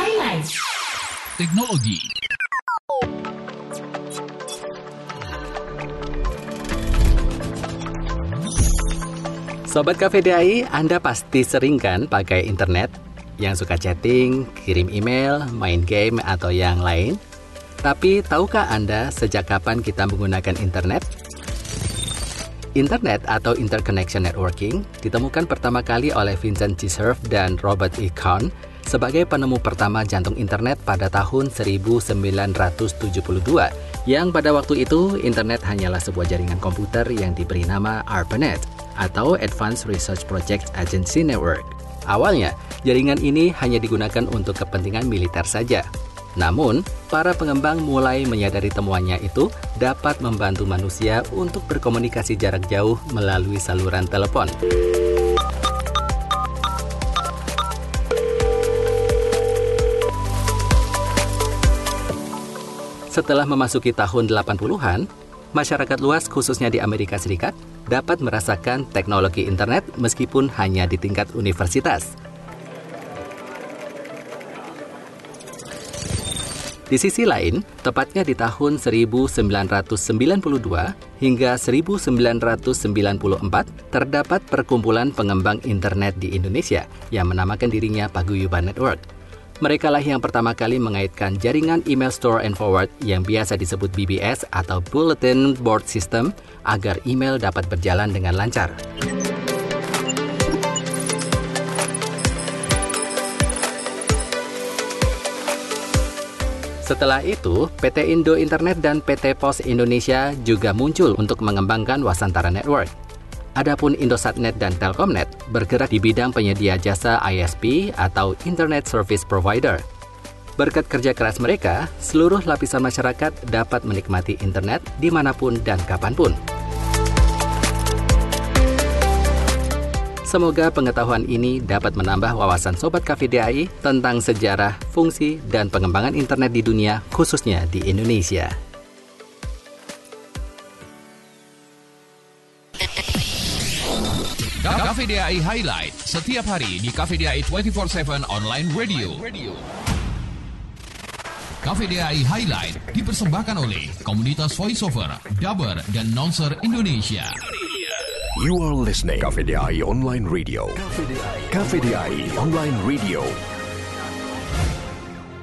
Highlights. 0.00 0.56
Teknologi. 1.36 2.00
Sobat 9.68 10.00
KVDI, 10.00 10.64
Anda 10.72 10.96
pasti 11.04 11.44
sering 11.44 11.76
kan 11.76 12.08
pakai 12.08 12.48
internet? 12.48 12.88
Yang 13.36 13.60
suka 13.60 13.76
chatting, 13.76 14.48
kirim 14.64 14.88
email, 14.88 15.44
main 15.52 15.84
game, 15.84 16.16
atau 16.24 16.48
yang 16.48 16.80
lain? 16.80 17.20
Tapi 17.84 18.24
tahukah 18.24 18.72
Anda 18.72 19.12
sejak 19.12 19.52
kapan 19.52 19.84
kita 19.84 20.08
menggunakan 20.08 20.56
internet? 20.64 21.04
Internet 22.72 23.20
atau 23.28 23.52
Interconnection 23.52 24.24
Networking 24.24 24.80
ditemukan 25.04 25.44
pertama 25.44 25.84
kali 25.84 26.08
oleh 26.08 26.40
Vincent 26.40 26.80
G. 26.80 26.88
Cerf 26.88 27.20
dan 27.28 27.60
Robert 27.60 28.00
E. 28.00 28.08
Kahn 28.16 28.48
sebagai 28.86 29.26
penemu 29.28 29.60
pertama 29.60 30.04
jantung 30.04 30.36
internet 30.38 30.80
pada 30.84 31.12
tahun 31.12 31.52
1972 31.52 32.80
yang 34.08 34.32
pada 34.32 34.50
waktu 34.56 34.86
itu 34.88 35.20
internet 35.20 35.60
hanyalah 35.60 36.00
sebuah 36.00 36.28
jaringan 36.30 36.58
komputer 36.62 37.04
yang 37.12 37.36
diberi 37.36 37.68
nama 37.68 38.00
ARPANET 38.08 38.64
atau 38.96 39.36
Advanced 39.40 39.88
Research 39.88 40.24
Project 40.28 40.72
Agency 40.76 41.24
Network. 41.24 41.64
Awalnya, 42.08 42.56
jaringan 42.82 43.20
ini 43.20 43.52
hanya 43.60 43.76
digunakan 43.76 44.24
untuk 44.32 44.56
kepentingan 44.56 45.04
militer 45.04 45.44
saja. 45.44 45.84
Namun, 46.38 46.86
para 47.10 47.34
pengembang 47.34 47.82
mulai 47.82 48.22
menyadari 48.22 48.70
temuannya 48.70 49.18
itu 49.20 49.50
dapat 49.82 50.22
membantu 50.22 50.62
manusia 50.62 51.26
untuk 51.34 51.66
berkomunikasi 51.66 52.38
jarak 52.38 52.70
jauh 52.70 52.96
melalui 53.10 53.58
saluran 53.58 54.06
telepon. 54.06 54.46
Setelah 63.10 63.42
memasuki 63.42 63.90
tahun 63.90 64.30
80-an, 64.30 65.10
masyarakat 65.50 65.98
luas 65.98 66.30
khususnya 66.30 66.70
di 66.70 66.78
Amerika 66.78 67.18
Serikat 67.18 67.58
dapat 67.90 68.22
merasakan 68.22 68.86
teknologi 68.86 69.50
internet 69.50 69.82
meskipun 69.98 70.46
hanya 70.54 70.86
di 70.86 70.94
tingkat 70.94 71.26
universitas. 71.34 72.14
Di 76.86 76.98
sisi 76.98 77.26
lain, 77.26 77.66
tepatnya 77.82 78.22
di 78.22 78.34
tahun 78.34 78.78
1992 78.78 80.94
hingga 81.18 81.58
1994, 81.58 83.90
terdapat 83.90 84.40
perkumpulan 84.46 85.10
pengembang 85.10 85.58
internet 85.66 86.14
di 86.18 86.34
Indonesia 86.34 86.86
yang 87.10 87.30
menamakan 87.30 87.70
dirinya 87.74 88.06
Paguyuban 88.06 88.70
Network. 88.70 89.19
Mereka 89.60 89.92
lah 89.92 90.00
yang 90.00 90.24
pertama 90.24 90.56
kali 90.56 90.80
mengaitkan 90.80 91.36
jaringan 91.36 91.84
email 91.84 92.08
store 92.08 92.40
and 92.40 92.56
forward 92.56 92.88
yang 93.04 93.20
biasa 93.20 93.60
disebut 93.60 93.92
BBS 93.92 94.48
atau 94.56 94.80
Bulletin 94.80 95.52
Board 95.60 95.84
System 95.84 96.32
agar 96.64 96.96
email 97.04 97.36
dapat 97.36 97.68
berjalan 97.68 98.08
dengan 98.08 98.40
lancar. 98.40 98.72
Setelah 106.80 107.20
itu, 107.20 107.68
PT 107.84 108.08
Indo 108.08 108.40
Internet 108.40 108.80
dan 108.80 109.04
PT 109.04 109.36
Pos 109.36 109.60
Indonesia 109.60 110.32
juga 110.40 110.72
muncul 110.72 111.12
untuk 111.20 111.44
mengembangkan 111.44 112.00
Wasantara 112.00 112.48
Network. 112.48 113.09
Adapun 113.60 113.92
Indosatnet 113.92 114.56
dan 114.56 114.72
Telkomnet 114.80 115.28
bergerak 115.52 115.92
di 115.92 116.00
bidang 116.00 116.32
penyedia 116.32 116.80
jasa 116.80 117.20
ISP 117.20 117.92
atau 117.92 118.32
Internet 118.48 118.88
Service 118.88 119.20
Provider. 119.20 119.76
Berkat 120.56 120.88
kerja 120.88 121.12
keras 121.12 121.36
mereka, 121.44 121.84
seluruh 122.00 122.40
lapisan 122.48 122.80
masyarakat 122.80 123.36
dapat 123.52 123.84
menikmati 123.84 124.40
internet 124.40 124.80
di 124.96 125.12
mana 125.12 125.36
pun 125.36 125.60
dan 125.60 125.76
kapan 125.84 126.16
pun. 126.16 126.32
Semoga 130.24 130.72
pengetahuan 130.72 131.28
ini 131.28 131.60
dapat 131.60 131.98
menambah 131.98 132.32
wawasan 132.38 132.78
Sobat 132.80 133.04
KVDI 133.04 133.68
tentang 133.84 134.24
sejarah, 134.24 134.78
fungsi, 134.88 135.42
dan 135.52 135.68
pengembangan 135.68 136.16
internet 136.16 136.54
di 136.54 136.62
dunia, 136.64 137.02
khususnya 137.12 137.66
di 137.68 137.84
Indonesia. 137.84 138.69
KVDI 144.60 145.40
Highlight 145.40 145.94
setiap 145.96 146.44
hari 146.46 146.78
di 146.78 146.92
KVDI 146.92 147.42
24/7 147.48 148.22
online 148.28 148.68
radio. 148.76 149.16
KVDI 151.60 152.24
Highlight 152.24 152.80
dipersembahkan 152.96 153.56
oleh 153.60 153.92
komunitas 154.00 154.56
voiceover, 154.56 155.12
dubber, 155.36 155.76
dan 155.92 156.08
nonser 156.16 156.56
Indonesia. 156.64 157.28
You 158.40 158.56
are 158.64 158.72
listening 158.72 159.20
KVDI 159.20 159.84
Online 159.84 160.24
Radio. 160.24 160.72
KVDI 161.52 162.32
Online 162.40 162.76
Radio. 162.88 163.20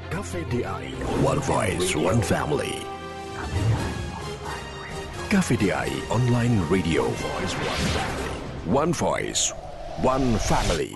KVDI 0.09 0.97
One 1.21 1.41
Voice, 1.45 1.93
One 1.93 2.23
Family. 2.25 2.81
KVDI 5.29 5.89
Online 6.09 6.57
Radio. 6.71 7.11
One 8.67 8.91
Voice, 8.91 9.51
One 10.01 10.37
Family. 10.39 10.93